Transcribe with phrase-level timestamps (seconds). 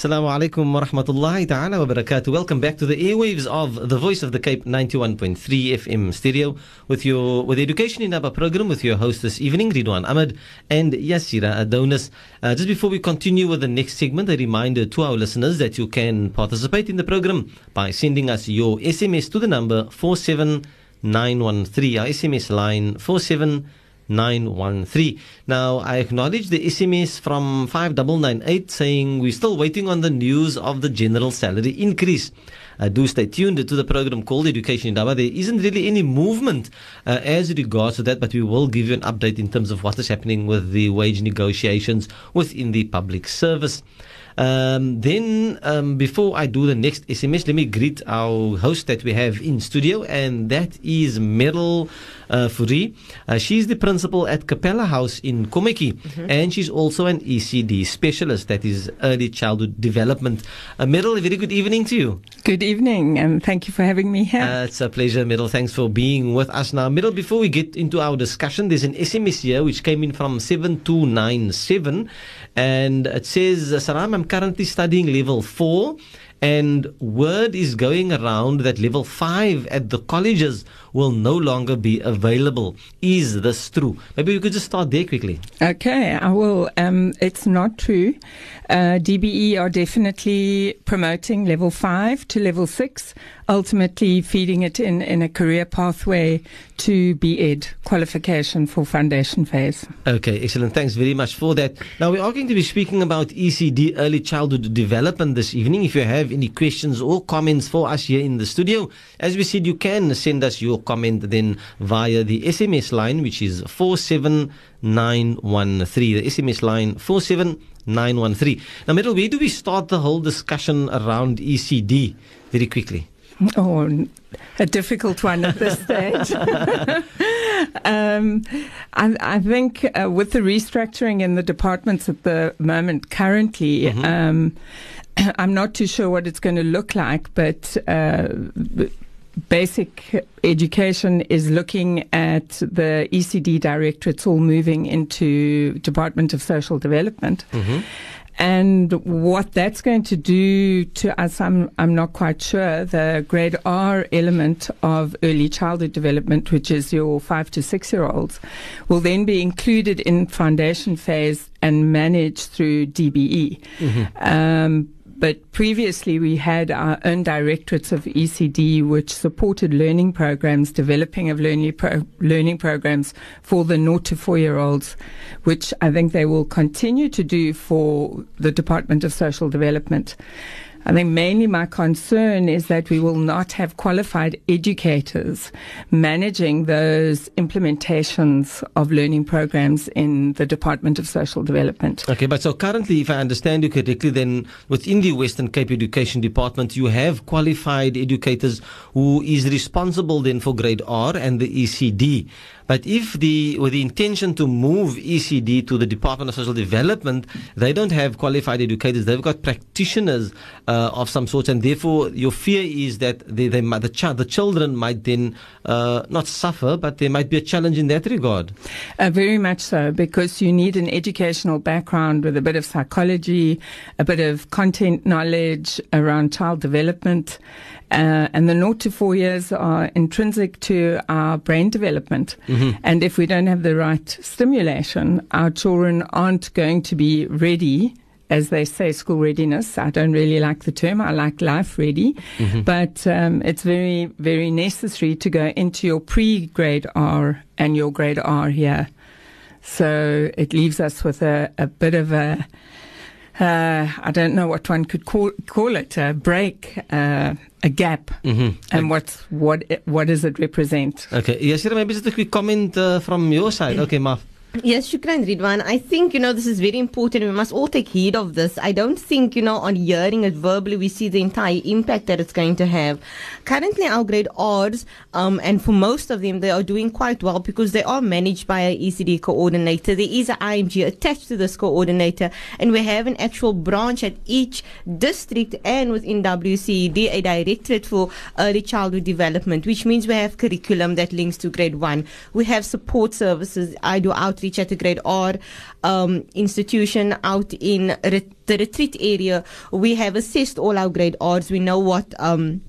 [0.00, 2.32] Assalamu alaikum wa rahmatullahi ta'ala wa barakatuh.
[2.32, 6.56] Welcome back to the airwaves of the Voice of the Cape 91.3 FM stereo
[6.88, 10.38] with your with Education Indaba program with your host this evening, Riedwaan Ahmad
[10.70, 12.10] and Yaseera Adonis.
[12.42, 15.76] Uh, just before we continue with the next segment, a reminder to our listeners that
[15.76, 21.98] you can participate in the program by sending us your SMS to the number 47913.
[21.98, 23.66] Our SMS line 47
[24.10, 25.18] 913.
[25.46, 30.80] Now, I acknowledge the SMS from 5998 saying we're still waiting on the news of
[30.80, 32.32] the general salary increase.
[32.78, 35.14] Uh, do stay tuned to the program called Education Indaba.
[35.14, 36.70] There isn't really any movement
[37.06, 39.84] uh, as regards to that, but we will give you an update in terms of
[39.84, 43.82] what is happening with the wage negotiations within the public service.
[44.40, 49.04] Um, then, um, before I do the next SMS, let me greet our host that
[49.04, 51.90] we have in studio, and that is Meryl
[52.30, 52.96] uh, Fourie.
[53.28, 55.92] Uh, she's the principal at Capella House in Kommetjie,
[56.30, 60.42] and she's also an ECD specialist, that is early childhood development.
[60.78, 62.22] Uh, Meryl, a very good evening to you.
[62.44, 64.40] Good evening, and thank you for having me here.
[64.40, 65.50] Uh, it's a pleasure, Meryl.
[65.50, 66.88] Thanks for being with us now.
[66.88, 70.40] Meryl, before we get into our discussion, there's an SMS here which came in from
[70.40, 72.08] 7297
[72.56, 75.96] and it says, Saram, I'm currently studying level 4
[76.40, 82.00] and word is going around that level 5 at the colleges will no longer be
[82.00, 82.76] available.
[83.02, 83.96] Is this true?
[84.16, 85.40] Maybe we could just start there quickly.
[85.62, 86.70] okay, I will.
[86.76, 88.14] Um, it's not true.
[88.68, 93.14] Uh, DBE are definitely promoting level five to level six,
[93.48, 96.40] ultimately feeding it in, in a career pathway
[96.76, 99.84] to BEd qualification for foundation phase.
[100.06, 100.72] Okay, excellent.
[100.72, 101.74] Thanks very much for that.
[101.98, 105.84] Now, we are going to be speaking about ECD, early childhood development, this evening.
[105.84, 108.88] If you have any questions or comments for us here in the studio,
[109.18, 113.40] as we said, you can send us your comment then via the SMS line, which
[113.42, 116.16] is 47913.
[116.16, 118.60] The SMS line 47913.
[118.86, 122.14] Now, Meryl, where do we start the whole discussion around ECD
[122.50, 123.06] very quickly?
[123.56, 124.06] Oh,
[124.58, 126.30] a difficult one at this stage.
[127.84, 128.42] um,
[128.92, 134.54] I, I think uh, with the restructuring in the departments at the moment, currently, um,
[135.38, 137.76] I'm not too sure what it's going to look like, but.
[137.88, 138.28] Uh,
[139.48, 147.44] Basic education is looking at the ECD directorates all moving into Department of Social Development.
[148.38, 152.86] And what that's going to do to us, I'm, I'm not quite sure.
[152.86, 158.06] The grade R element of early childhood development, which is your five to six year
[158.06, 158.40] olds,
[158.88, 163.62] will then be included in foundation phase and managed through DBE.
[164.16, 164.88] Um,
[165.20, 171.38] but previously we had our own directorates of ECD which supported learning programs, developing of
[171.38, 174.96] learning, pro- learning programs for the 0 to 4 year olds,
[175.44, 180.16] which I think they will continue to do for the Department of Social Development.
[180.86, 185.52] I think mainly my concern is that we will not have qualified educators
[185.90, 192.08] managing those implementations of learning programs in the Department of Social Development.
[192.08, 196.20] Okay, but so currently, if I understand you correctly, then within the Western Cape Education
[196.20, 198.62] Department, you have qualified educators
[198.94, 202.28] who is responsible then for grade R and the ECD.
[202.70, 207.26] But if the with the intention to move ECD to the Department of Social Development,
[207.56, 209.06] they don't have qualified educators.
[209.06, 210.32] They've got practitioners
[210.68, 214.18] uh, of some sort, and therefore your fear is that they, they might, the, child,
[214.18, 218.06] the children might then uh, not suffer, but there might be a challenge in that
[218.06, 218.52] regard.
[219.00, 223.60] Uh, very much so, because you need an educational background with a bit of psychology,
[223.98, 227.40] a bit of content knowledge around child development.
[227.90, 232.36] Uh, and the 0 to 4 years are intrinsic to our brain development.
[232.84, 237.94] And if we don't have the right stimulation, our children aren't going to be ready.
[238.30, 239.76] As they say, school readiness.
[239.76, 241.00] I don't really like the term.
[241.00, 242.14] I like life ready.
[242.64, 247.90] But um, it's very, very necessary to go into your pre grade R and your
[247.90, 248.86] grade R here.
[249.62, 252.46] So it leaves us with a, a bit of a,
[253.44, 258.10] I don't know what one could call, call it, a break, uh, a gap.
[258.24, 261.06] And what's, what, what does it represent?
[261.12, 263.78] Okay, yes, maybe just a quick comment uh, from your side.
[263.90, 264.20] Okay, Maf.
[264.64, 265.62] Yes, Shukran Riedwaan.
[265.64, 267.24] I think, you know, this is very important.
[267.24, 268.58] We must all take heed of this.
[268.58, 272.18] I don't think, you know, on hearing it verbally, we see the entire impact that
[272.18, 273.00] it's going to have.
[273.44, 277.38] Currently, our grade R's, um, and for most of them, they are doing quite well
[277.38, 279.94] because they are managed by an ECD coordinator.
[279.94, 284.16] There is an IMG attached to this coordinator, and we have an actual branch at
[284.26, 284.64] each
[284.98, 290.96] district and within WCED, a directorate for early childhood development, which means we have curriculum
[290.96, 292.04] that links to grade one.
[292.32, 293.76] We have support services.
[293.84, 295.34] I do out outreach at a grade R
[295.84, 299.44] um, institution out in re- the retreat area.
[299.70, 301.50] We have assessed all our grade R's.
[301.50, 302.14] We know what.
[302.18, 302.62] Um,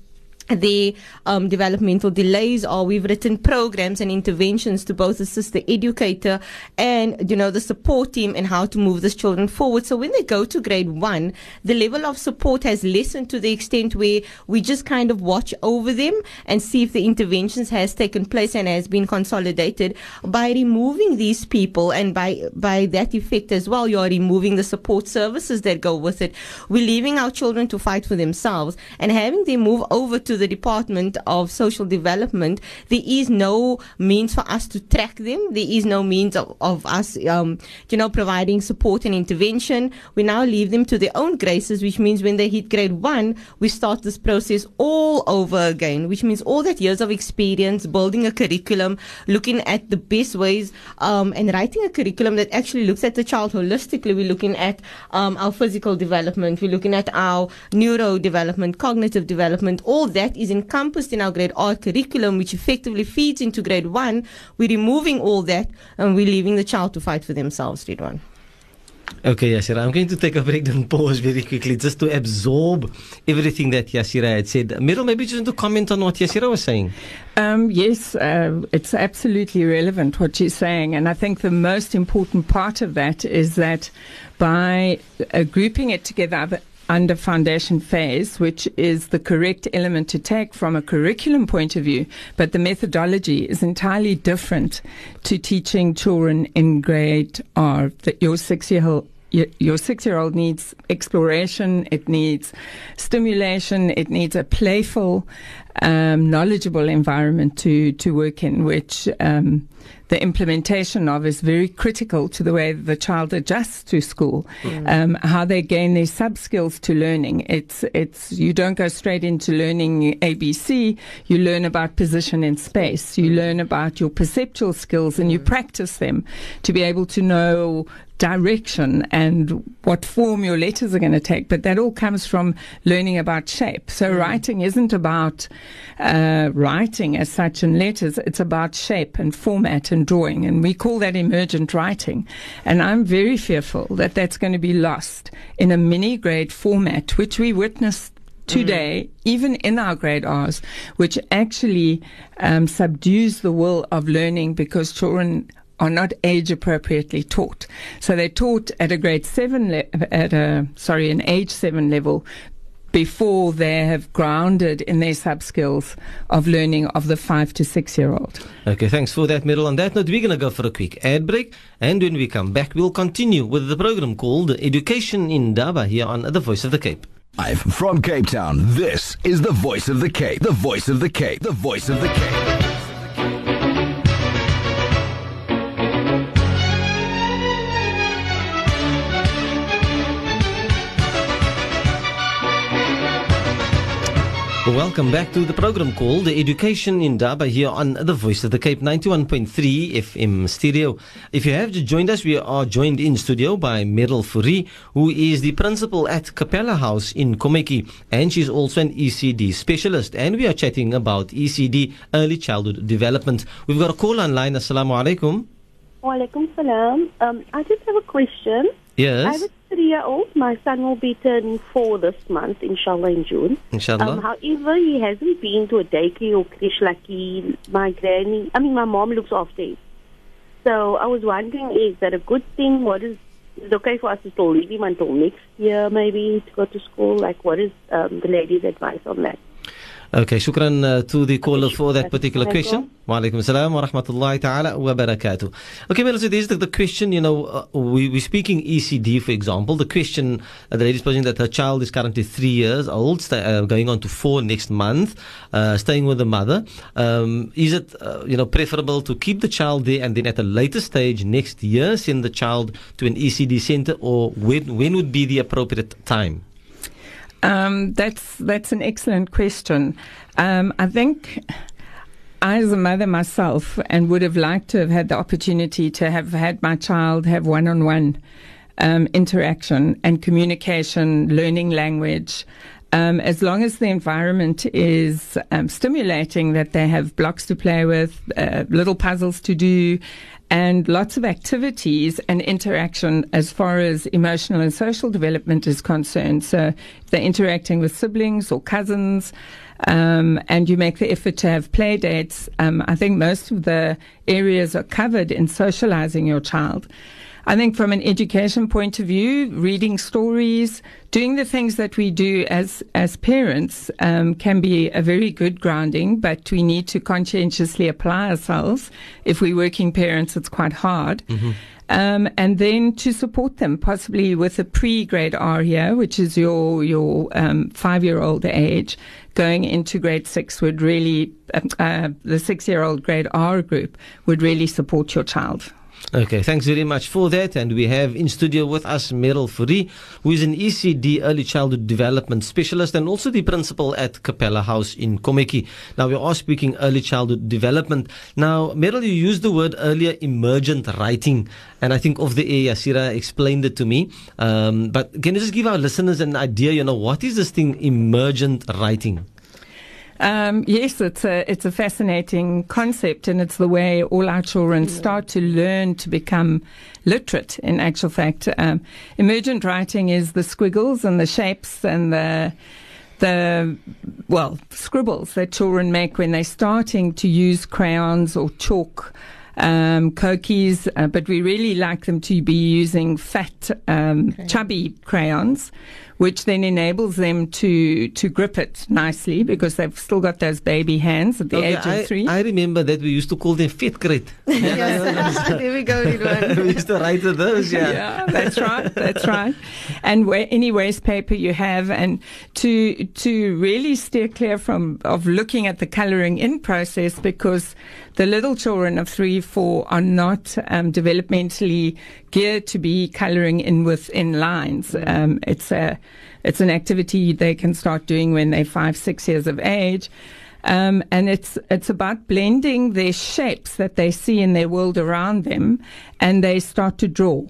[0.48, 0.94] the
[1.26, 6.40] um, developmental delays or we've written programs and interventions to both assist the educator
[6.78, 9.86] and you know the support team and how to move these children forward.
[9.86, 11.32] So when they go to grade one
[11.64, 15.54] the level of support has lessened to the extent where we just kind of watch
[15.62, 16.14] over them
[16.46, 19.96] and see if the interventions has taken place and has been consolidated.
[20.24, 24.64] By removing these people and by by that effect as well you are removing the
[24.64, 26.34] support services that go with it.
[26.68, 30.48] We're leaving our children to fight for themselves and having them move over to the
[30.48, 35.40] Department of Social Development, there is no means for us to track them.
[35.52, 37.58] There is no means of, of us, um,
[37.90, 39.90] you know, providing support and intervention.
[40.14, 43.36] We now leave them to their own graces, which means when they hit grade one,
[43.58, 48.26] we start this process all over again, which means all that years of experience, building
[48.26, 53.04] a curriculum, looking at the best ways, um, and writing a curriculum that actually looks
[53.04, 54.14] at the child holistically.
[54.14, 54.80] We're looking at
[55.10, 60.36] um, our physical development, we're looking at our neuro development, cognitive development, all that that
[60.36, 64.26] is encompassed in our grade R curriculum, which effectively feeds into grade one,
[64.58, 68.20] we're removing all that and we're leaving the child to fight for themselves, grade one.
[69.24, 72.92] Okay, Yashira, I'm going to take a break and pause very quickly just to absorb
[73.28, 74.68] everything that Yashira had said.
[74.68, 76.92] Meryl, maybe just to comment on what Yashira was saying.
[77.36, 80.94] Um, yes, uh, it's absolutely relevant what she's saying.
[80.94, 83.90] And I think the most important part of that is that
[84.38, 84.98] by
[85.32, 90.76] uh, grouping it together, under foundation phase, which is the correct element to take from
[90.76, 92.06] a curriculum point of view,
[92.36, 94.82] but the methodology is entirely different
[95.24, 97.90] to teaching children in grade R.
[98.02, 102.52] That your six year old your six year old needs exploration, it needs
[102.98, 105.26] stimulation, it needs a playful,
[105.80, 109.66] um, knowledgeable environment to, to work in, which um,
[110.12, 114.86] the implementation of is very critical to the way the child adjusts to school, mm.
[114.86, 117.46] um, how they gain their sub skills to learning.
[117.48, 120.98] It's it's you don't go straight into learning ABC.
[121.28, 123.16] You learn about position in space.
[123.16, 125.46] You learn about your perceptual skills, and you mm.
[125.46, 126.26] practice them
[126.64, 127.86] to be able to know
[128.22, 131.48] direction and what form your letters are going to take.
[131.48, 132.54] But that all comes from
[132.84, 133.90] learning about shape.
[133.90, 134.18] So mm.
[134.20, 135.48] writing isn't about
[135.98, 138.18] uh, writing as such in letters.
[138.18, 140.46] It's about shape and format and drawing.
[140.46, 142.28] And we call that emergent writing.
[142.64, 147.18] And I'm very fearful that that's going to be lost in a mini grade format,
[147.18, 148.12] which we witnessed
[148.46, 149.20] today, mm.
[149.24, 150.62] even in our grade R's,
[150.94, 152.00] which actually
[152.36, 157.66] um, subdues the will of learning because children are not age appropriately taught.
[158.00, 162.24] So they're taught at a grade seven, le- at a, sorry, an age seven level
[162.92, 165.96] before they have grounded in their sub skills
[166.30, 168.46] of learning of the five to six year old.
[168.66, 169.66] Okay, thanks for that, Meryl.
[169.66, 171.54] On that note, we're going to go for a quick ad break.
[171.80, 176.22] And when we come back, we'll continue with the program called Education Indaba here on
[176.22, 177.06] The Voice of the Cape.
[177.38, 180.42] Live from Cape Town, this is The Voice of the Cape.
[180.42, 181.40] The Voice of the Cape.
[181.40, 182.71] The Voice of the Cape.
[194.72, 198.80] Welcome back to the program called Education Indaba here on the Voice of the Cape
[198.80, 200.96] 91.3 FM stereo.
[201.30, 205.42] If you have joined us, we are joined in studio by Meryl Fourie, who is
[205.42, 210.16] the principal at Capella House in Kommetjie, and she's also an ECD specialist.
[210.16, 213.44] And we are chatting about ECD, early childhood development.
[213.66, 214.54] We've got a call online.
[214.54, 215.46] Assalamu alaikum.
[216.00, 217.10] Wa alaikum salam.
[217.20, 218.70] Um, I just have a question.
[218.96, 219.44] Yes.
[219.72, 220.34] I have a three year old.
[220.36, 223.58] My son will be turning four this month, inshallah, in June.
[223.70, 224.08] Inshallah.
[224.08, 228.58] Um, however, he hasn't been to a daycare or creche like he, my granny, I
[228.60, 229.76] mean, my mom looks after him.
[230.64, 232.84] So I was wondering, is that a good thing?
[232.84, 233.16] What is,
[233.56, 236.64] is it okay for us to still leave him until next year, maybe, to go
[236.66, 237.18] to school?
[237.18, 239.38] Like, what is um, the lady's advice on that?
[240.14, 242.90] Okay, shukran uh, to the caller for that particular question.
[243.06, 245.50] Wa alaikum assalam wa rahmatullahi ta'ala wa barakatuh.
[245.90, 249.30] Okay, Mel, so there's the, the question, you know, uh, we, we're speaking ECD, for
[249.30, 249.74] example.
[249.74, 253.36] The question uh, the lady's posing that her child is currently three years old, sta
[253.36, 255.18] uh, going on to four next month,
[255.54, 256.66] uh, staying with the mother.
[256.94, 260.38] Um, is it, uh, you know, preferable to keep the child there and then at
[260.38, 264.94] a later stage next year send the child to an ECD center or when, when
[264.94, 266.44] would be the appropriate time?
[267.42, 269.96] Um, that's that's an excellent question.
[270.38, 271.40] Um, I think
[272.40, 276.10] I, as a mother myself, and would have liked to have had the opportunity to
[276.10, 278.20] have had my child have one-on-one
[278.78, 282.46] um, interaction and communication, learning language.
[282.94, 287.86] Um, as long as the environment is um, stimulating, that they have blocks to play
[287.86, 289.98] with, uh, little puzzles to do,
[290.52, 296.44] and lots of activities and interaction as far as emotional and social development is concerned.
[296.44, 296.74] So
[297.08, 299.32] they're interacting with siblings or cousins,
[299.86, 303.62] um, and you make the effort to have play dates, um, I think most of
[303.62, 303.96] the
[304.28, 306.86] areas are covered in socializing your child.
[307.44, 310.80] I think from an education point of view, reading stories,
[311.10, 315.60] doing the things that we do as as parents um, can be a very good
[315.60, 318.90] grounding, but we need to conscientiously apply ourselves.
[319.24, 321.22] If we're working parents, it's quite hard.
[321.88, 326.84] Um, and then to support them, possibly with a pre-grade R here, which is your
[326.84, 328.96] your um, five-year-old age,
[329.34, 334.68] going into grade six would really uh, uh, the six-year-old grade R group would really
[334.68, 335.72] support your child.
[336.14, 337.56] Okay, thanks very much for that.
[337.56, 339.88] And we have in studio with us Meryl Fourie,
[340.22, 344.94] who is an ECD early childhood development specialist and also the principal at Capella House
[344.94, 345.66] in Kommetjie.
[345.96, 348.10] Now, we are speaking early childhood development.
[348.36, 351.48] Now, Meryl, you used the word earlier emergent writing,
[351.80, 354.10] and I think of the air, Yaseera explained it to me.
[354.38, 357.50] Um, but can you just give our listeners an idea, you know, what is this
[357.50, 359.24] thing, emergent writing?
[360.22, 364.86] Um, yes, it's a it's a fascinating concept, and it's the way all our children
[364.86, 366.62] start to learn to become
[367.04, 367.58] literate.
[367.58, 368.80] In actual fact, um,
[369.18, 372.52] emergent writing is the squiggles and the shapes and the
[373.18, 373.76] the
[374.28, 379.12] well scribbles that children make when they're starting to use crayons or chalk.
[379.58, 385.70] Um, kokies, uh, but we really like them to be using fat, um, chubby crayons,
[386.18, 390.98] which then enables them to to grip it nicely because they've still got those baby
[390.98, 392.26] hands at the Okay, age I, of three.
[392.26, 393.92] I remember that we used to call them fit.
[394.46, 395.48] Yes.
[395.48, 396.02] there we go,
[396.62, 397.90] we used to write those, yeah.
[397.90, 398.92] yeah, that's right.
[398.94, 399.54] That's right.
[400.02, 402.20] And where, any waste paper you have, and
[402.54, 407.74] to to really steer clear from of looking at the colouring in process because
[408.16, 411.96] the little children of three, four are not um, developmentally
[412.30, 414.94] geared to be colouring in within lines.
[415.06, 415.98] Um, it's a
[416.44, 420.10] it's an activity they can start doing when they're five, six years of age.
[420.64, 425.44] Um, and it's it's about blending their shapes that they see in their world around
[425.44, 425.80] them,
[426.20, 427.44] and they start to draw.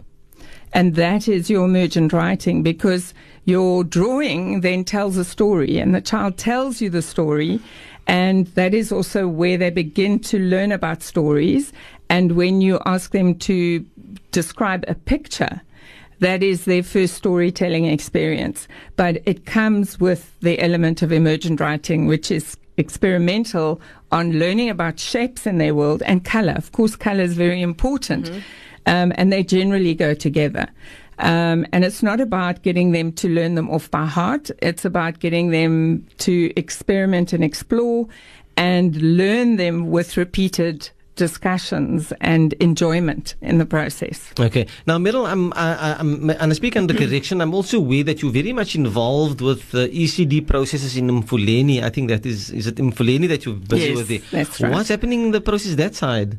[0.73, 3.13] And that is your emergent writing because
[3.45, 7.61] your drawing then tells a story, and the child tells you the story,
[8.07, 11.73] and that is also where they begin to learn about stories.
[12.09, 13.85] And when you ask them to
[14.31, 15.61] describe a picture,
[16.23, 18.69] that is their first storytelling experience.
[18.97, 23.81] But it comes with the element of emergent writing, which is experimental
[24.13, 26.53] on learning about shapes in their world and color.
[26.53, 28.31] Of course, color is very important,
[28.87, 30.69] um, and they generally go together.
[31.19, 34.51] Um, and it's not about getting them to learn them off by heart.
[34.61, 38.07] It's about getting them to experiment and explore
[38.57, 44.33] and learn them with repeated discussions and enjoyment in the process.
[44.39, 44.67] Okay.
[44.87, 47.41] Now, Meryl, I'm, I, I- I'm, and I speak under correction.
[47.41, 51.83] I'm also aware that you're very much involved with the ECD processes in Mfuleni.
[51.83, 54.19] I think that is, is it Mfuleni that you're busy Yes, with there?
[54.31, 54.73] that's right.
[54.73, 56.39] What's happening in the process that side?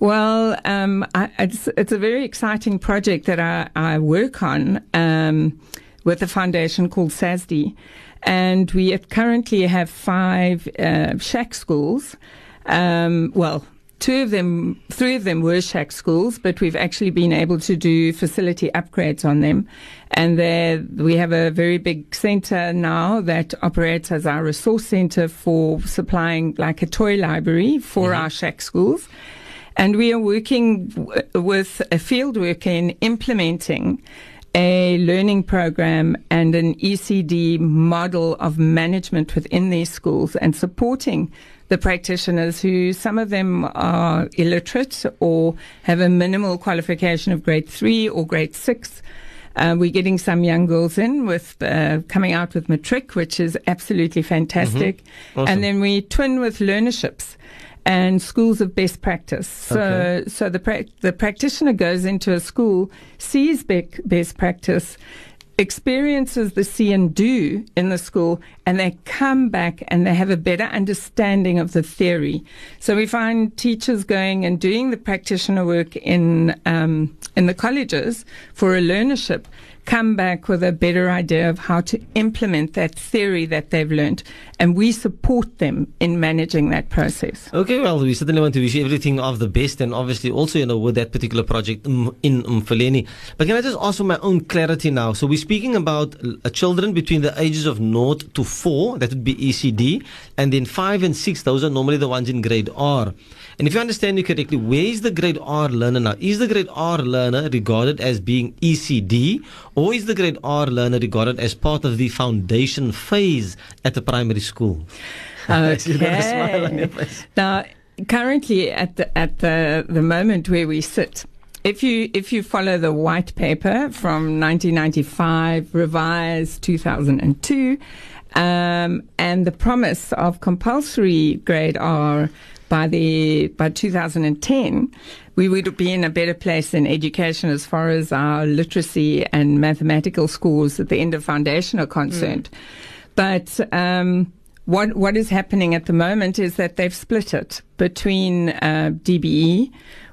[0.00, 5.60] Well, um, I, it's, it's a very exciting project that I, I work on um,
[6.04, 7.76] with a foundation called SASD.
[8.24, 12.16] And we currently have five uh, shack schools.
[12.66, 13.64] Um, well,
[14.02, 17.76] two of them, three of them were shack schools, but we've actually been able to
[17.76, 19.68] do facility upgrades on them.
[20.10, 25.28] And there, we have a very big center now that operates as our resource center
[25.28, 28.22] for supplying like a toy library for mm-hmm.
[28.22, 29.08] our shack schools.
[29.76, 34.02] And we are working w- with a field worker in implementing
[34.56, 41.32] a learning program and an ECD model of management within these schools and supporting
[41.72, 47.66] the practitioners who some of them are illiterate or have a minimal qualification of grade
[47.66, 49.00] three or grade six.
[49.56, 53.56] Uh, we're getting some young girls in with uh, coming out with matric, which is
[53.66, 55.02] absolutely fantastic.
[55.34, 55.48] Awesome.
[55.48, 57.36] And then we twin with learnerships
[57.86, 59.48] and schools of best practice.
[59.48, 60.28] So, Okay.
[60.28, 64.98] so the prac the practitioner goes into a school, sees bec- best practice,
[65.58, 70.30] experiences the see and do in the school, and they come back and they have
[70.30, 72.44] a better understanding of the theory.
[72.80, 78.24] So we find teachers going and doing the practitioner work in um, in the colleges
[78.54, 79.44] for a learnership
[79.84, 84.22] come back with a better idea of how to implement that theory that they've learned,
[84.58, 87.50] and we support them in managing that process.
[87.52, 90.58] Okay, well, we certainly want to wish you everything of the best, and obviously also,
[90.58, 93.06] you know, with that particular project in Umfuleni.
[93.36, 95.12] But can I just ask for my own clarity now?
[95.12, 99.24] So we're speaking about uh, children between the ages of 0 to 4, that would
[99.24, 100.04] be ECD,
[100.36, 103.14] and then 5 and 6, those are normally the ones in grade R.
[103.62, 106.16] And if you understand me correctly, where is the grade R learner now?
[106.18, 110.98] Is the grade R learner regarded as being ECD, or is the grade R learner
[110.98, 114.84] regarded as part of the foundation phase at the primary school?
[115.48, 117.04] You got a smile on your Okay.
[117.04, 117.24] face.
[117.36, 117.64] Now,
[118.08, 121.24] currently at the at the the moment where we sit,
[121.62, 127.78] if you if you follow the white paper from 1995, revised 2002,
[128.34, 132.28] um, and the promise of compulsory grade R
[132.72, 134.90] by the by 2010,
[135.36, 139.60] we would be in a better place in education as far as our literacy and
[139.60, 142.48] mathematical scores at the end of foundation are concerned.
[143.14, 144.32] But um,
[144.64, 149.70] what what is happening at the moment is that they've split it between uh, DBE,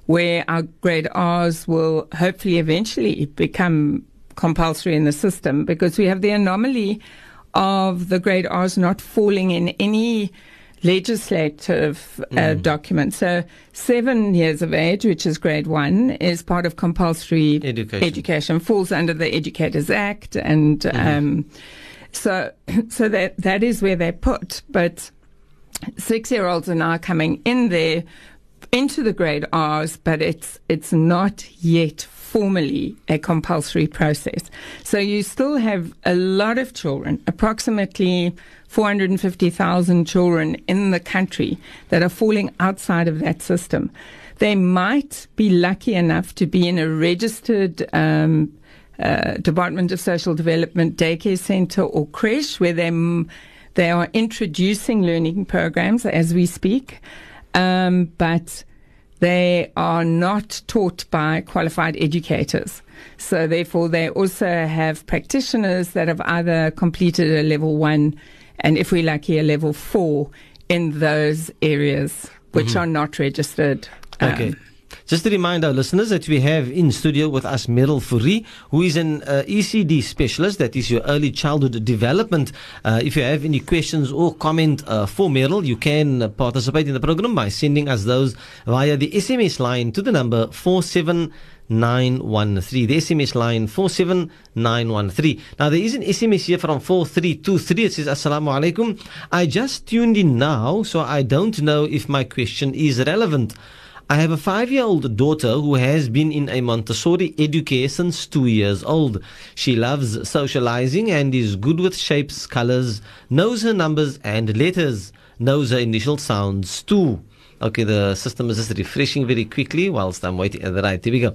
[0.07, 4.03] where our grade R's will hopefully eventually become
[4.35, 6.99] compulsory in the system because we have the anomaly
[7.53, 10.33] of the grade R's not falling in any
[10.83, 13.13] legislative uh, document.
[13.13, 13.43] So
[13.74, 18.07] seven years of age, which is grade one, is part of compulsory Education.
[18.07, 21.50] education falls under the Educators Act, and um,
[22.12, 22.51] so
[22.89, 24.62] so that that is where they're put.
[24.69, 25.12] But
[25.98, 28.03] six year olds are now coming in there
[28.71, 34.51] into the grade R's, but it's it's not yet formally a compulsory process.
[34.83, 38.36] So you still have a lot of children, approximately
[38.67, 41.57] 450,000 children in the country
[41.89, 43.89] that are falling outside of that system.
[44.38, 48.53] They might be lucky enough to be in a registered um,
[49.00, 53.27] uh, Department of Social Development daycare center or creche where they m-
[53.74, 57.00] they are introducing learning programs as we speak,
[57.53, 58.63] um, but
[59.20, 62.82] they are not taught by qualified educators.
[63.18, 68.20] So therefore, they also have practitioners that have either completed a level one,
[68.60, 70.29] and if we're lucky, a level four
[70.70, 73.88] in those areas which are not registered.
[74.22, 74.53] um, Okay.
[75.05, 78.81] Just to remind our listeners that we have in studio with us Meryl Fourie, who
[78.81, 82.51] is an uh, ECD specialist, that is your early childhood development.
[82.83, 86.93] Uh, if you have any questions or comment uh, for Meryl, you can participate in
[86.93, 92.87] the program by sending us those via the SMS line to the number 47913.
[92.87, 95.41] The SMS line 47913.
[95.59, 97.83] Now, there is an SMS here from 4323.
[97.83, 98.99] It says, Assalamu alaikum.
[99.31, 103.53] I just tuned in now, so I don't know if my question is relevant.
[104.11, 108.25] I have a five year old daughter who has been in a Montessori educare since
[108.25, 109.24] two years old.
[109.53, 115.69] She loves socializing and is good with shapes, colors, knows her numbers and letters, knows
[115.69, 117.22] her initial sounds too.
[117.61, 120.63] Okay, the system is just refreshing very quickly whilst I'm waiting.
[120.65, 121.33] Uh, Right, here we go.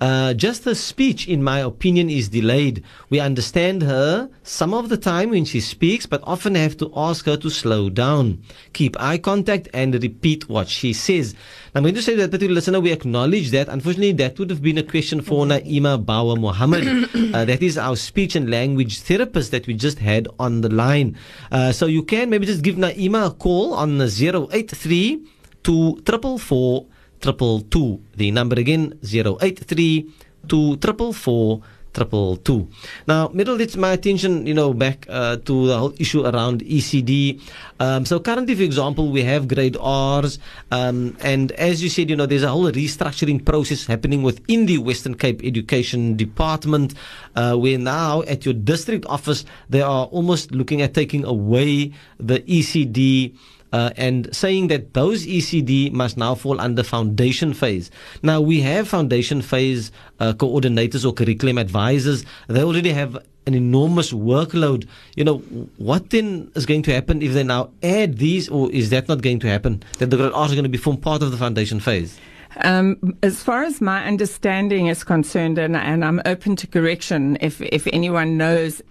[0.00, 2.82] Uh, just her speech, in my opinion, is delayed.
[3.08, 7.24] We understand her some of the time when she speaks, but often have to ask
[7.26, 11.36] her to slow down, keep eye contact, and repeat what she says.
[11.72, 13.68] I'm going to say that particular listener, we acknowledge that.
[13.68, 16.84] Unfortunately, that would have been a question for Naima Bawa Muhammad.
[17.34, 21.16] uh, that is our speech and language therapist that we just had on the line.
[21.52, 25.20] Uh, so you can maybe just give Naima a call on 083
[25.62, 26.86] two triple four
[27.20, 28.00] triple two.
[28.16, 30.08] The number again zero eight three
[30.48, 32.68] two triple four triple two.
[33.06, 37.40] Now, middle it's my attention, you know, back uh, to the whole issue around ECD.
[37.78, 40.38] Um, so currently, for example, we have grade R's,
[40.70, 44.78] um, and as you said, you know, there's a whole restructuring process happening within the
[44.78, 46.94] Western Cape Education Department,
[47.34, 52.40] uh, where now at your district office they are almost looking at taking away the
[52.40, 53.36] ECD
[53.72, 57.90] uh, and saying that those ECD must now fall under foundation phase.
[58.22, 62.24] Now we have foundation phase uh, coordinators or curriculum advisors.
[62.48, 64.86] They already have an enormous workload.
[65.16, 65.38] You know,
[65.78, 69.22] what then is going to happen if they now add these, or is that not
[69.22, 69.82] going to happen?
[69.98, 72.18] That the grade R's are going to be become part of the foundation phase?
[72.64, 77.60] Um, as far as my understanding is concerned, and, and I'm open to correction if,
[77.60, 78.82] if anyone knows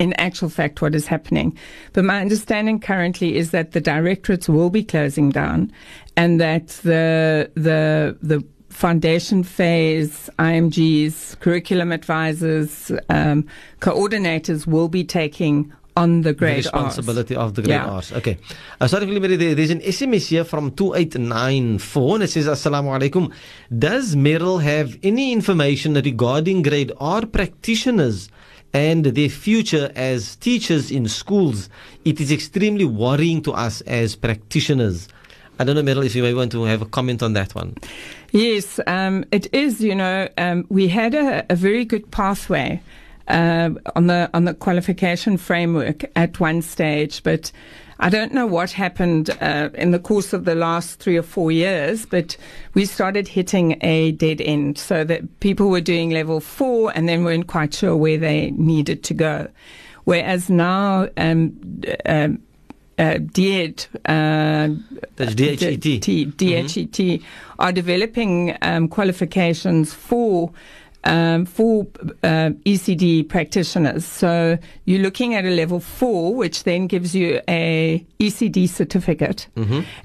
[0.00, 1.56] in actual fact what is happening.
[1.92, 5.70] But my understanding currently is that the directorates will be closing down
[6.16, 13.46] and that the, the, the foundation phase, IMGs, curriculum advisors, um,
[13.80, 17.44] coordinators will be taking on the grade the responsibility R's.
[17.44, 17.90] of the grade Yeah.
[17.90, 18.12] R's.
[18.12, 18.38] Okay.
[18.80, 23.30] Uh, sorry, Mary, there's an SMS here from 2894 and it says, Assalamu alaikum.
[23.76, 28.30] Does Meryl have any information regarding grade R practitioners
[28.72, 31.68] and their future as teachers in schools?
[32.04, 35.08] It is extremely worrying to us as practitioners.
[35.58, 37.76] I don't know, Meryl, if you may want to have a comment on that one.
[38.32, 39.82] Yes, um, it is.
[39.82, 42.80] You know, um, we had a, a very good pathway
[43.28, 47.52] uh, on the on the qualification framework at one stage, but
[48.02, 51.52] I don't know what happened uh, in the course of the last three or four
[51.52, 52.06] years.
[52.06, 52.36] But
[52.72, 57.24] we started hitting a dead end, so that people were doing level four and then
[57.24, 59.48] weren't quite sure where they needed to go.
[60.04, 62.42] Whereas now, um, um,
[62.98, 64.68] uh, DED, uh,
[65.16, 66.36] That's DHET.
[66.36, 67.22] DHET
[67.58, 70.52] are developing um, qualifications for
[71.04, 71.86] um, for
[72.22, 74.04] uh, ECD practitioners.
[74.04, 79.48] So you're looking at a level four, which then gives you a ECD certificate,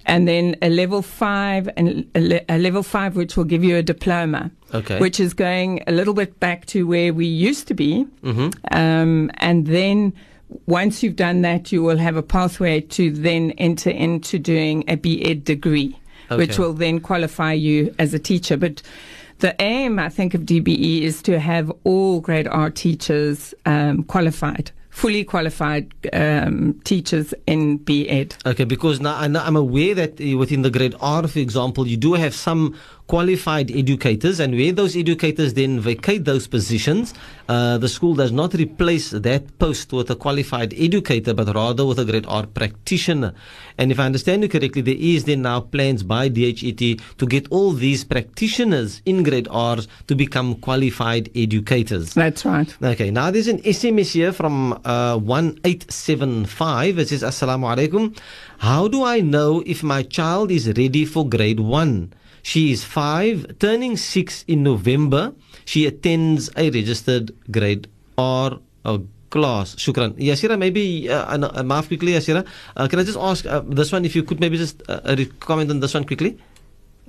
[0.06, 3.76] and then a level five and a, le- a level five, which will give you
[3.78, 4.52] a diploma.
[4.74, 5.00] Okay.
[5.00, 8.06] Which is going a little bit back to where we used to be,
[8.72, 10.14] um, and then
[10.66, 14.96] once you've done that, you will have a pathway to then enter into doing a
[14.96, 15.98] BEd degree,
[16.30, 18.58] which will then qualify you as a teacher.
[18.58, 18.82] But
[19.40, 24.72] the aim, I think, of DBE is to have all grade R teachers um, qualified,
[24.90, 28.36] fully qualified um, teachers in BEd.
[28.46, 31.86] Okay, because now I know, I'm aware that uh, within the grade R, for example,
[31.86, 32.76] you do have some
[33.08, 37.14] qualified educators, and where those educators then vacate those positions,
[37.48, 42.00] uh, the school does not replace that post with a qualified educator, but rather with
[42.00, 43.34] a grade R practitioner.
[43.78, 47.48] And if I understand you correctly, there is then now plans by DHET to get
[47.52, 52.14] all these practitioners in grade R's to become qualified educators.
[52.14, 52.76] That's right.
[52.82, 57.00] Okay, now there's an SMS here from uh, 1875.
[57.00, 58.18] It says, Assalamu alaikum.
[58.60, 62.14] How do I know if my child is ready for grade one?
[62.46, 65.34] She is five, turning six in November.
[65.66, 67.88] She attends a registered grade
[68.20, 69.00] R uh,
[69.32, 69.74] class.
[69.82, 70.14] Shukran.
[70.14, 72.46] Yaseera, maybe, uh, uh, Maaf quickly, Yaseera.
[72.78, 75.18] Uh, can I just ask uh, this one, if you could maybe just uh, uh,
[75.40, 76.38] comment on this one quickly?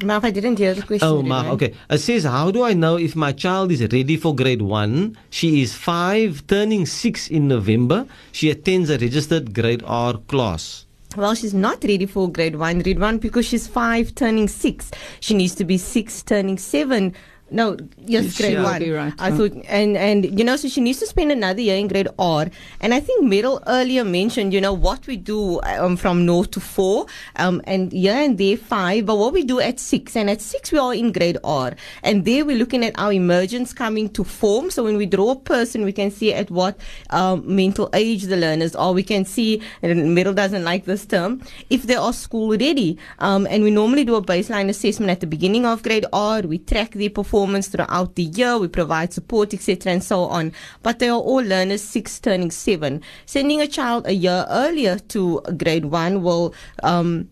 [0.01, 1.07] Maaf, I didn't hear the question.
[1.07, 1.53] Oh, ma, Riedwaan.
[1.53, 1.75] okay.
[1.91, 5.19] It says, How do I know if my child is ready for grade one?
[5.29, 8.07] She is five, turning six in November.
[8.33, 10.86] She attends a registered grade R class.
[11.17, 14.91] Well, she's not ready for grade one, grade one, because she's five turning six.
[15.21, 17.15] She needs to be six turning seven.
[17.49, 18.79] No, yes, She grade one.
[18.81, 19.37] be right, I huh?
[19.37, 22.49] thought, and and you know, so she needs to spend another year in grade R.
[22.81, 26.61] And I think Meryl earlier mentioned, you know, what we do um, from north to
[26.61, 27.07] four,
[27.37, 29.07] um, and here and there five.
[29.07, 32.25] But what we do at six, and at six we are in grade R, and
[32.25, 34.69] there we're looking at our emergence coming to form.
[34.73, 36.77] So when we draw a person, we can see at what
[37.11, 38.93] um, mental age the learners are.
[38.93, 42.99] We can see, and Meryl doesn't like this term, if they are school ready.
[43.21, 46.43] Um, and we normally do a baseline assessment at the beginning of grade R.
[46.43, 48.59] We track their performance throughout the year.
[48.59, 50.53] We provide support, etc., and so on.
[50.83, 53.03] But they are all learners six turning seven.
[53.27, 57.29] Sending a child a year earlier to grade one will, um,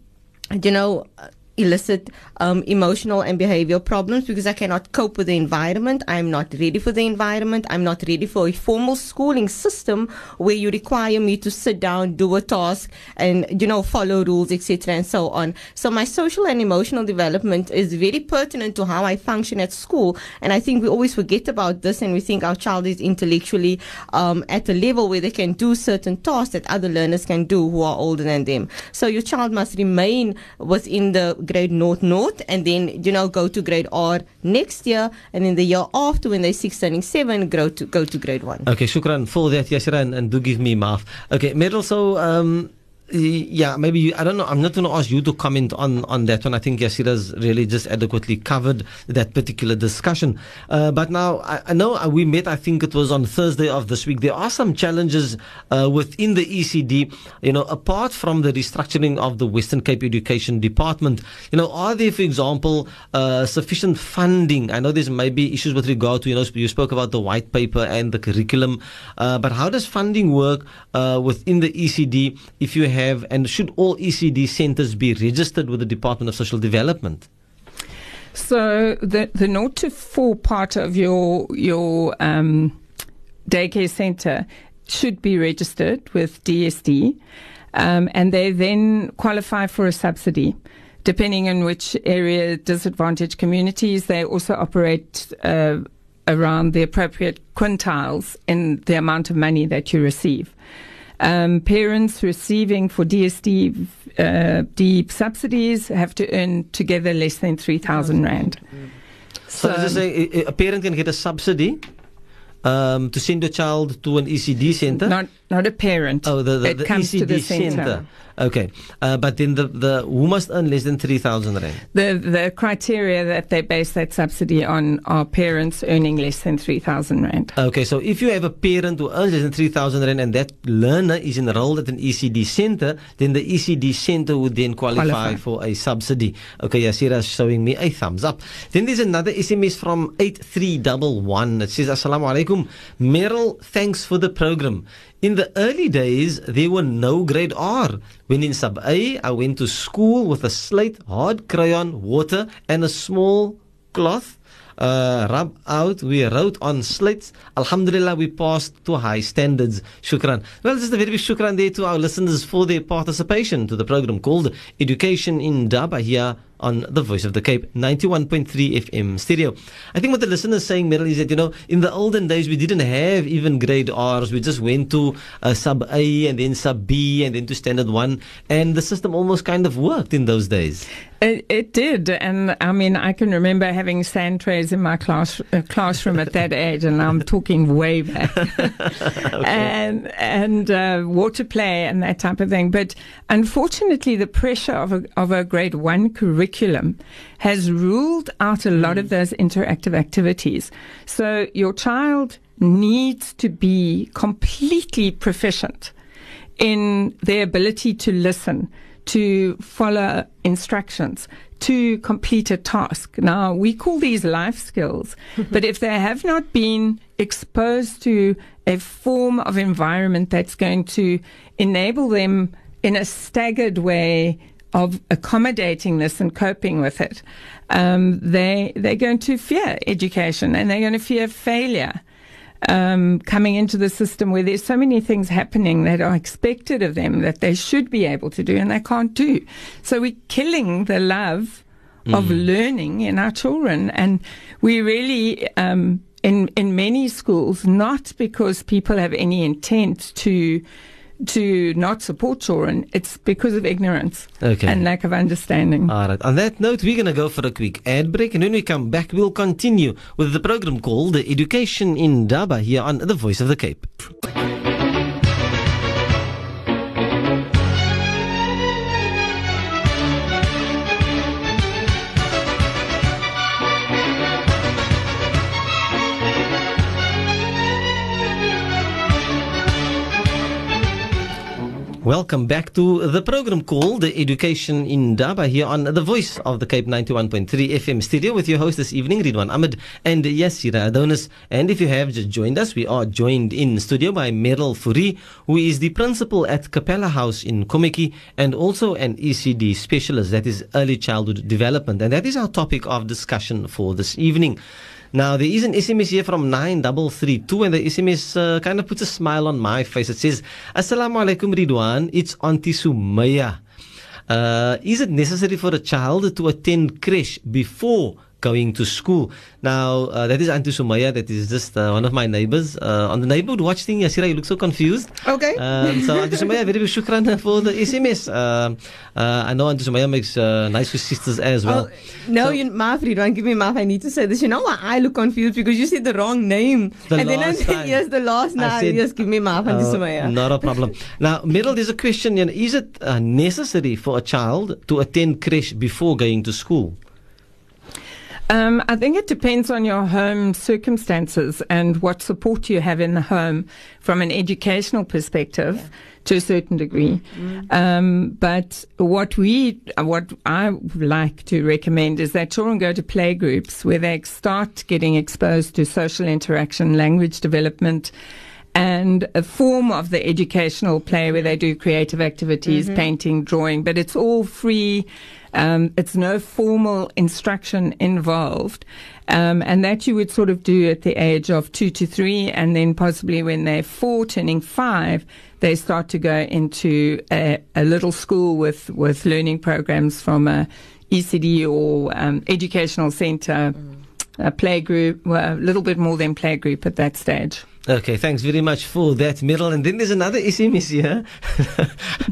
[0.62, 1.07] you know.
[1.57, 6.03] Elicit um, emotional and behavioral problems because I cannot cope with the environment.
[6.09, 7.64] I'm not ready for the environment.
[7.71, 12.17] I'm not ready for a formal schooling system where you require me to sit down,
[12.17, 15.55] do a task, and you know follow rules, etc., and so on.
[15.77, 20.17] So my social and emotional development is very pertinent to how I function at school,
[20.40, 23.79] and I think we always forget about this, and we think our child is intellectually
[24.12, 27.71] um, at a level where they can do certain tasks that other learners can do
[27.71, 28.69] who are older than them.
[28.90, 33.49] So your child must remain within the grade North North, and then you know go
[33.49, 37.49] to grade R next year, and then the year after when they're six turning seven,
[37.49, 38.63] grow to go to grade one.
[38.67, 41.05] Okay, shukran for that, Yaseera, and, do give me maaf.
[41.31, 42.71] Okay, Meryl, so, um,
[43.11, 44.47] yeah, maybe you, I don't know.
[44.47, 46.55] I'm not going to ask you to comment on, on that one.
[46.55, 50.40] I think Yaseera's really just adequately covered that particular discussion.
[50.71, 53.69] Uh, but now, I, I know uh, we met, I think it was on Thursday
[53.69, 54.21] of this week.
[54.21, 55.37] There are some challenges
[55.71, 60.59] uh, within the ECD, you know, apart from the restructuring of the Western Cape Education
[60.59, 61.21] Department.
[61.53, 64.71] You know, are there, for example, uh, sufficient funding?
[64.71, 67.53] I know there's maybe issues with regard to, you know, you spoke about the white
[67.53, 68.81] paper and the curriculum,
[69.19, 70.64] uh, but how does funding work
[70.95, 75.81] uh, within the ECD if you have, and should all ECD centers be registered with
[75.81, 77.29] the Department of Social Development?
[78.35, 82.79] So the the naught to four part of your your um,
[83.49, 84.47] daycare center
[84.89, 87.17] should be registered with DSD,
[87.75, 90.57] um, and they then qualify for a subsidy.
[91.05, 95.81] Depending on which area, disadvantaged communities, they also operate uh,
[96.27, 100.55] around the appropriate quintiles in the amount of money that you receive.
[101.20, 103.87] Um, parents receiving for DSD
[104.18, 108.59] uh, D subsidies have to earn together less than 3,000 Rand.
[109.48, 111.79] So, so say a- a parent can get a subsidy
[112.64, 115.09] um, to send a child to an ECD center.
[115.09, 116.27] Not, not a parent.
[116.27, 117.71] Oh, the, the, it the comes ECD to the center.
[117.71, 118.07] center.
[118.37, 118.69] Okay,
[119.01, 121.77] uh, but then the the who must earn less than three thousand rand.
[121.93, 127.23] The, the criteria that they base that subsidy on are parents earning less than 3,000
[127.23, 127.53] Rand.
[127.57, 130.53] Okay, so if you have a parent who earns less than 3,000 Rand and that
[130.67, 135.37] learner is enrolled at an ECD center, then the ECD center would then qualify, Qualify.
[135.37, 136.35] for a subsidy.
[136.62, 138.40] Okay, Yaseera is showing me a thumbs up.
[138.73, 141.62] Then there's another SMS from 8311.
[141.62, 142.69] It says, Assalamu alaikum.
[143.01, 144.87] Meryl, thanks for the program.
[145.25, 147.99] In the early days, there were no grade R.
[148.27, 152.85] When in sub A, I went to school with a slate, hard crayon, water, and
[152.85, 153.59] a small
[153.95, 154.39] cloth
[154.77, 156.03] uh, rub out.
[156.03, 157.33] We wrote on slates.
[157.57, 159.81] Alhamdulillah, we passed to high standards.
[160.03, 160.45] Shukran.
[160.63, 163.85] Well, just a very big shukran there to our listeners for their participation to the
[163.87, 169.55] program called Education Indaba here on the Voice of the Cape 91.3 FM stereo.
[169.94, 172.27] I think what the listener is saying, Meryl, is that, you know, in the olden
[172.27, 174.33] days, we didn't have even grade R's.
[174.33, 177.90] We just went to uh, sub A and then sub B and then to standard
[177.90, 178.22] one.
[178.48, 180.88] And the system almost kind of worked in those days.
[181.24, 185.40] It, it did, and I mean, I can remember having sand trays in my class
[185.55, 188.31] uh, classroom at that age, and I'm talking way back,
[189.46, 192.70] and and uh, water play and that type of thing.
[192.70, 192.94] But
[193.31, 196.54] unfortunately, the pressure of a of a grade one curriculum
[197.38, 199.11] has ruled out a lot of mm.
[199.11, 200.71] those interactive activities.
[201.07, 205.93] So your child needs to be completely proficient
[206.59, 208.71] in their ability to listen,
[209.07, 211.29] to follow instructions,
[211.61, 213.19] to complete a task.
[213.19, 215.17] Now, we call these life skills,
[215.51, 218.37] but if they have not been exposed to
[218.67, 221.19] a form of environment that's going to
[221.59, 224.38] enable them in a staggered way
[224.75, 227.23] of accommodating this and coping with it,
[227.71, 232.01] um, they, they're going to fear education and they're going to fear failure
[232.69, 236.95] um, coming into the system where there's so many things happening that are expected of
[236.95, 239.45] them that they should be able to do and they can't do.
[239.83, 241.65] So we're killing the love
[242.13, 244.21] of learning in our children, and
[244.61, 245.49] we really.
[245.57, 250.65] Um, in, in many schools, not because people have any intent to
[251.27, 254.66] to not support children, it's because of ignorance Okay.
[254.66, 255.90] and lack of understanding.
[255.90, 256.20] All right.
[256.22, 258.35] On that note, we're going to go for a quick ad break.
[258.35, 262.98] And when we come back, we'll continue with the program called Education Indaba here on
[262.98, 263.87] The Voice of the Cape.
[282.05, 286.87] Welcome back to the program called Education Indaba here on the voice of the Cape
[286.87, 291.31] 91.3 FM studio with your host this evening, Riedwaan Ahmad and Yaseera Adonis.
[291.51, 295.17] And if you have just joined us, we are joined in studio by Meryl Fourie,
[295.47, 300.47] who is the principal at Capella House in Kommetjie and also an ECD specialist, that
[300.47, 302.03] is early childhood development.
[302.03, 304.59] And that is our topic of discussion for this evening.
[305.14, 309.00] Now, there is an SMS here from 9332, and the SMS uh, kind of puts
[309.00, 310.11] a smile on my face.
[310.11, 310.42] It says,
[310.74, 312.11] Assalamu alaikum, Ridwan.
[312.12, 313.61] It's Auntie Sumaya.
[314.29, 318.16] Uh, is it necessary for a child to attend creche before
[318.49, 319.25] going to school?
[319.63, 321.09] Now, uh, that is Auntie Sumaya.
[321.19, 322.77] That is just uh, one of my neighbors.
[322.77, 325.09] Uh, on the neighborhood watch thing, Yaseera, you look so confused.
[325.37, 325.55] Okay.
[325.57, 328.21] Um, so, Auntie Sumaya, very big shukran for the SMS.
[328.33, 328.77] Um
[329.17, 331.83] uh, I know Auntie Sumaya makes uh, nice koesisters as well.
[331.89, 333.77] Oh, no, So- you, Maaf, Riedwaan, give me Maaf.
[333.83, 334.43] I need to say this.
[334.45, 335.55] You know why I look confused?
[335.61, 336.81] Because you said the wrong name.
[337.09, 337.89] The and then I last said, time.
[337.95, 338.81] yes, the last now.
[338.81, 340.23] Yes, give me Maaf, Auntie Uh, Sumaya.
[340.41, 340.93] Not a problem.
[341.29, 342.37] now, middle, there's a question.
[342.39, 346.53] You know, is it uh, necessary for a child to attend creche before going to
[346.53, 346.87] school?
[348.51, 353.15] Um, I think it depends on your home circumstances and what support you have in
[353.15, 353.67] the home
[354.01, 355.91] from an educational perspective
[356.25, 357.21] to a certain degree.
[357.71, 363.35] Um, but what we, what I like to recommend is that children go to play
[363.35, 368.13] groups where they start getting exposed to social interaction, language development,
[368.75, 373.97] and a form of the educational play where they do creative activities, painting, drawing, but
[373.97, 375.07] it's all free.
[375.55, 378.85] Um, it's no formal instruction involved.
[379.29, 382.51] Um, and that you would sort of do at the age of two to three,
[382.51, 385.25] and then possibly when they're four, turning five,
[385.61, 390.69] they start to go into a, a little school with, with learning programs from a
[391.11, 393.73] ECD or um, educational center,
[394.38, 397.64] a playgroup, well, a little bit more than playgroup at that stage.
[397.87, 399.70] Okay, thanks very much for that, Meryl.
[399.75, 401.23] And then there's another SMS here.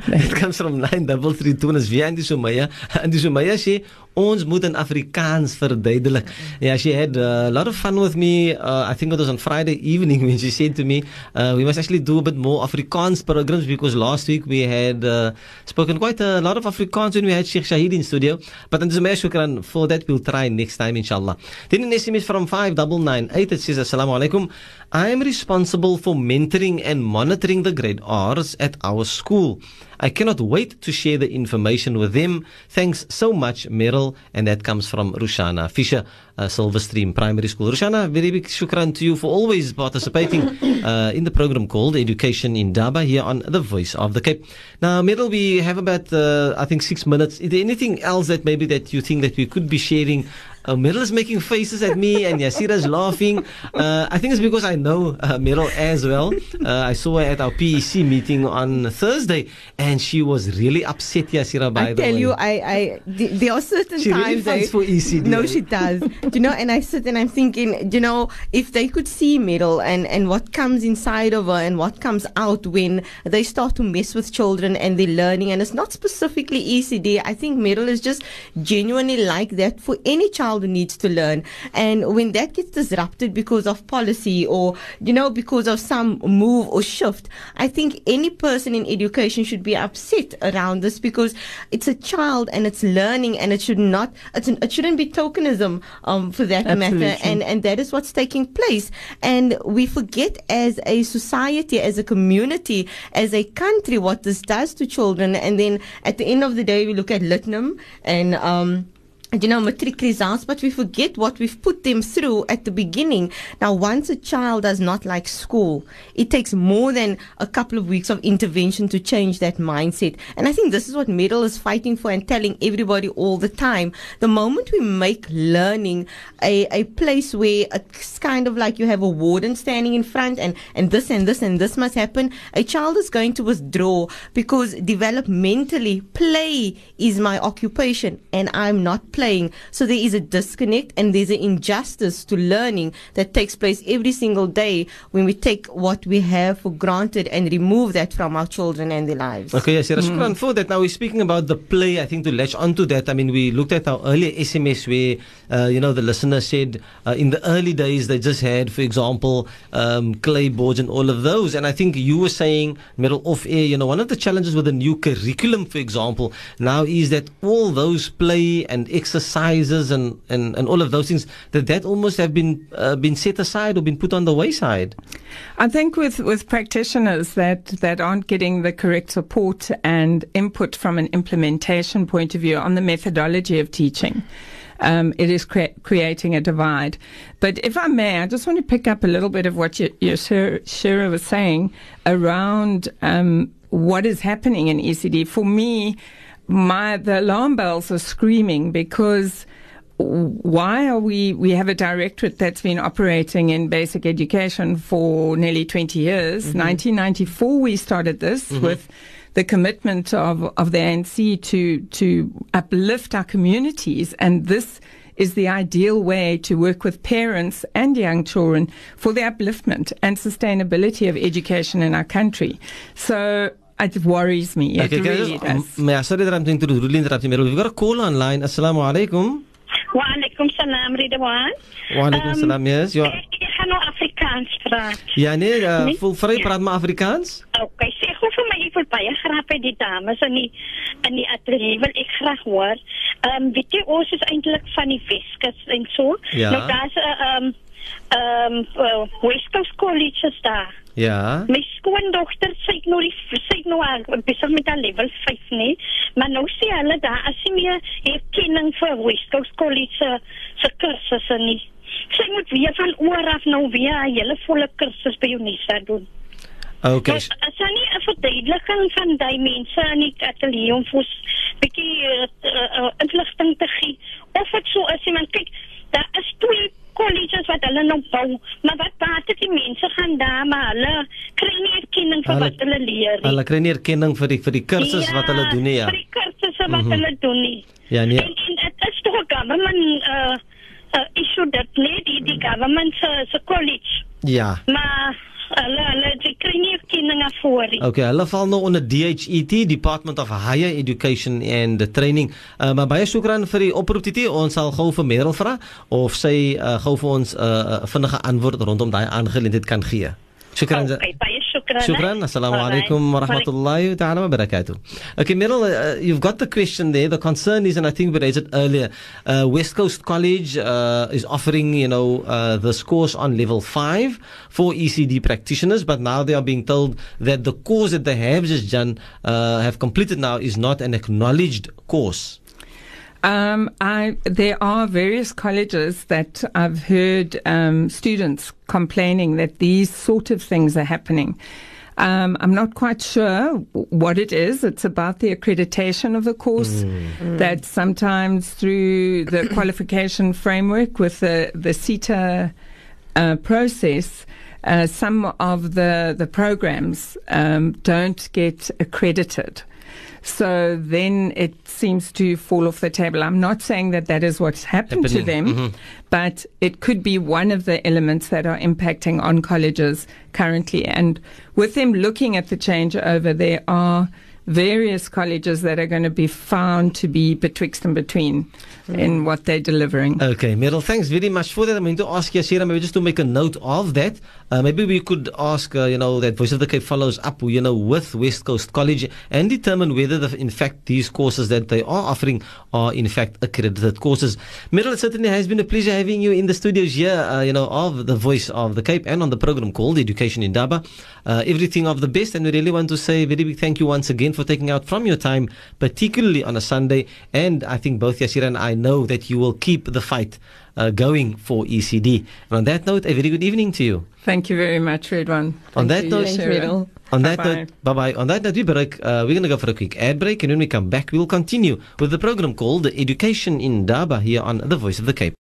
[0.08, 2.70] it comes from 9332 en is weer Andy Sumaya.
[3.02, 3.84] Andy Sumaya sê
[4.14, 6.28] ons moet in Afrikaans verduidelik.
[6.60, 8.54] Yeah, she had uh, a lot of fun with me.
[8.54, 11.02] Uh, I think it was on Friday evening when she said to me,
[11.34, 15.04] uh, we must actually do a bit more Afrikaans programs because last week we had
[15.04, 15.32] uh,
[15.64, 18.38] spoken quite a lot of Afrikaans when we had Sheikh Shahid in studio.
[18.70, 20.06] But Andy Sumaya, shukran for that.
[20.06, 21.36] We'll try next time, inshallah.
[21.70, 23.52] Then an SMS from 5998.
[23.52, 24.50] It says, Assalamu alaikum.
[24.92, 29.58] I am responsible for mentoring and monitoring the grade R's at our school.
[30.00, 32.44] I cannot wait to share the information with them.
[32.68, 34.14] Thanks so much, Meryl.
[34.34, 36.04] And that comes from Rushana Fisher,
[36.38, 37.70] uh, Silverstream Primary School.
[37.70, 40.42] Rushana, very big shukran to you for always participating
[40.84, 44.44] uh, in the program called Education Indaba here on The Voice of the Cape.
[44.80, 47.40] Now, Meryl, we have about, uh, I think, six minutes.
[47.40, 50.26] Is there anything else that maybe that you think that we could be sharing
[50.64, 53.44] uh, Meryl is making faces at me and Yaseera is laughing.
[53.74, 56.32] Uh, I think it's because I know uh, Meryl as well.
[56.64, 59.48] Uh, I saw her at our PEC meeting on Thursday
[59.78, 62.08] and she was really upset, Yaseera, by I the way.
[62.08, 64.44] I tell you, I, I, th- there are certain She really times.
[64.44, 66.00] fights I- for ECD, No, she does.
[66.00, 66.50] Do you know?
[66.52, 70.06] And I sit and I'm thinking, do you know, if they could see Meryl and
[70.06, 74.14] and what comes inside of her and what comes out when they start to mess
[74.14, 77.20] with children and they're learning, and it's not specifically ECD.
[77.24, 78.22] I think Meryl is just
[78.62, 81.44] genuinely like that for any child who needs to learn.
[81.74, 86.68] And when that gets disrupted because of policy or you know because of some move
[86.68, 91.34] or shift, I think any person in education should be upset around this because
[91.70, 95.06] it's a child and it's learning and it should not it's an, it shouldn't be
[95.06, 97.16] tokenism um, for that matter.
[97.22, 98.90] And and that is what's taking place.
[99.22, 104.74] And we forget as a society as a community as a country what this does
[104.74, 105.34] to children.
[105.34, 108.86] And then at the end of the day we look at litnum and um
[109.40, 113.32] you know, matric results, but we forget what we've put them through at the beginning.
[113.62, 117.88] Now, once a child does not like school, it takes more than a couple of
[117.88, 120.18] weeks of intervention to change that mindset.
[120.36, 123.48] And I think this is what Meryl is fighting for and telling everybody all the
[123.48, 123.92] time.
[124.20, 126.08] The moment we make learning
[126.42, 130.38] a, a place where it's kind of like you have a warden standing in front
[130.38, 134.08] and, and this and this and this must happen, a child is going to withdraw
[134.34, 139.21] because developmentally play is my occupation and I'm not playing.
[139.70, 144.10] So there is a disconnect and there's an injustice to learning that takes place every
[144.10, 148.48] single day when we take what we have for granted and remove that from our
[148.48, 149.54] children and their lives.
[149.54, 150.36] Okay, yes, mm.
[150.36, 150.68] for that.
[150.68, 152.00] Now we're speaking about the play.
[152.00, 155.16] I think to latch onto that, I mean, we looked at our earlier SMS where,
[155.56, 158.80] uh, you know, the listener said uh, in the early days they just had, for
[158.80, 161.54] example, um, clay boards and all of those.
[161.54, 164.56] And I think you were saying, middle off air, you know, one of the challenges
[164.56, 170.18] with the new curriculum, for example, now is that all those play and exercises and,
[170.30, 173.76] and, and all of those things, that that almost have been uh, been set aside
[173.76, 174.94] or been put on the wayside.
[175.58, 180.98] I think with, with practitioners that, that aren't getting the correct support and input from
[180.98, 184.22] an implementation point of view on the methodology of teaching.
[184.80, 186.96] Um, it is cre- creating a divide.
[187.40, 189.78] But if I may, I just want to pick up a little bit of what
[189.78, 191.72] your, Shira, Shira was saying
[192.06, 195.26] around um, what is happening in ECD.
[195.28, 195.96] For me,
[196.48, 199.46] my the alarm bells are screaming because
[199.98, 205.64] why are we we have a directorate that's been operating in basic education for nearly
[205.64, 206.58] 20 years mm-hmm.
[206.58, 208.64] 1994 we started this mm-hmm.
[208.64, 208.88] with
[209.34, 214.80] the commitment of of the ANC to to uplift our communities and this
[215.16, 220.16] is the ideal way to work with parents and young children for the upliftment and
[220.16, 222.58] sustainability of education in our country
[222.94, 224.78] so it worries me.
[224.78, 225.78] It okay, really guys, does.
[225.78, 227.44] um, may I sorry that I'm going to rudely interrupt you, Meryl.
[227.44, 228.42] We've got a call online.
[228.42, 229.42] Assalamu alaikum.
[229.94, 231.50] Wa alaikum salam, Ridwan.
[231.96, 232.94] Wa alaikum salam, yes.
[232.94, 235.00] You are, Ek gaan nou Afrikaans praat.
[235.16, 235.96] ja, nee, uh, Nee?
[236.00, 237.42] voel vry praat maar Afrikaans.
[237.60, 240.48] Okay, sê gou vir my ek wil baie graag by die dames in die
[241.08, 242.78] in die ateljee wil ek graag hoor.
[243.26, 246.16] Ehm um, weet jy ons is eintlik van die Weskus en so.
[246.32, 246.50] Ja.
[246.54, 247.52] Nou daar's 'n ehm
[248.16, 250.74] ehm uh, Weskus College is daar.
[250.94, 251.44] Ja.
[251.48, 255.52] My skoondogter sê ek nou die sê ek nou al besig met haar level 5
[255.56, 255.76] nee,
[256.20, 257.78] maar nou sê hulle daar as jy meer
[258.12, 260.10] erkenning vir West Coast College se
[260.64, 261.60] se kursusse nie.
[262.16, 266.06] Sy moet weer van oor af nou weer 'n hele volle kursus by Unisa doen.
[266.82, 267.14] Okay.
[267.14, 271.12] Maar as daar nie 'n verduideliking van daai mense in die ateljee om vir ons
[271.60, 273.98] bietjie uh, uh, uh, inligting te gee
[274.32, 275.48] of dit so is, iemand kyk,
[275.90, 276.72] daar is twee
[277.02, 278.28] colleges wat hulle nou bou,
[278.66, 280.94] maar wat dit die mense gaan daar maar hulle
[281.40, 283.26] kry nie erkenning vir Hulle- wat hulle leer nie.
[283.28, 285.90] Hulle kry nie erkenning vir die vir die kursus wat hulle doen nie, ja.
[285.90, 287.58] vir die kursusse wat hulle doen nie.
[287.92, 288.22] Ja, nee.
[288.22, 290.36] En, en dit is toch een government uh,
[290.96, 294.02] uh, issue dat nee, die, die government se se college.
[294.20, 294.50] Ja.
[294.66, 295.16] Maar
[295.58, 297.80] hulle hulle die kry nie erkenning voor nie.
[297.84, 302.32] Okay, hulle val nou onder DHET, Department of Higher Education and Training.
[302.58, 304.26] Uh, maar baie shukran vir die oproep TT.
[304.28, 307.86] Ons sal gou vir Merel vra of sy uh, gou vir ons 'n uh, uh,
[307.86, 310.14] vinnige antwoord rondom daai aangeleentheid kan gee.
[310.54, 310.84] Shukran.
[310.90, 311.80] Okay, baie shukran.
[311.80, 312.16] Shukran.
[312.18, 312.24] hè.
[312.24, 312.84] Assalamu Alright.
[312.84, 314.36] alaikum wa rahmatullahi ta'ala wa.
[315.18, 317.08] Okay, Meryl, uh, you've got the question there.
[317.08, 318.90] The concern is, and I think we raised it earlier,
[319.26, 324.18] uh, West Coast College uh, is offering, you know, uh, this course on level five
[324.50, 328.44] for ECD practitioners, but now they are being told that the course that they have
[328.44, 332.41] just done, uh, have completed now is not an acknowledged course.
[333.24, 340.30] Um, I, there are various colleges that I've heard um, students complaining that these sort
[340.30, 341.38] of things are happening.
[341.98, 343.58] Um, I'm not quite sure
[343.90, 344.64] what it is.
[344.64, 346.84] It's about the accreditation of the course.
[347.38, 352.52] That sometimes through the qualification framework with the the SETA
[353.14, 354.26] uh, process,
[354.64, 359.62] uh, some of the the programs um, don't get accredited.
[360.22, 363.22] So then it seems to fall off the table.
[363.22, 365.76] I'm not saying that that is what's happened to Happening, them, mm-hmm.
[366.10, 370.84] but it could be one of the elements that are impacting on colleges currently.
[370.86, 371.20] And
[371.56, 374.08] with them looking at the changeover, there are
[374.46, 378.50] various colleges that are going to be found to be betwixt and between
[378.88, 380.22] in what they're delivering.
[380.22, 381.76] Okay, Meryl, thanks very much for that.
[381.76, 384.20] I'm going to ask Yaseera maybe just to make a note of that.
[384.50, 387.42] Uh, maybe we could ask, uh, you know, that Voice of the Cape follows up,
[387.42, 391.68] you know, with West Coast College and determine whether, the, in fact, these courses that
[391.68, 394.36] they are offering are, in fact, accredited courses.
[394.72, 397.52] Meryl, it certainly has been a pleasure having you in the studios here, uh, you
[397.52, 400.82] know, of the Voice of the Cape and on the program called Education Indaba.
[401.24, 403.78] Uh, everything of the best, and we really want to say a very big thank
[403.78, 407.06] you once again for taking out from your time, particularly on a Sunday.
[407.32, 410.38] And I think both Yaseera and I know that you will keep the fight
[410.76, 412.24] uh, going for ECD.
[412.50, 414.06] And on that note, a very good evening to you.
[414.24, 415.54] Thank you very much, Riedwaan.
[415.76, 416.60] On that you, note- Thanks, Yaseera.
[416.62, 416.88] Meryl.
[417.12, 417.54] On that Bye-bye.
[417.54, 418.14] note, bye bye.
[418.14, 418.96] On that note, we break.
[419.04, 421.12] Uh, we're going to go for a quick ad break, and when we come back,
[421.12, 425.12] we will continue with the program called Education Indaba here on The Voice of the
[425.12, 425.34] Cape.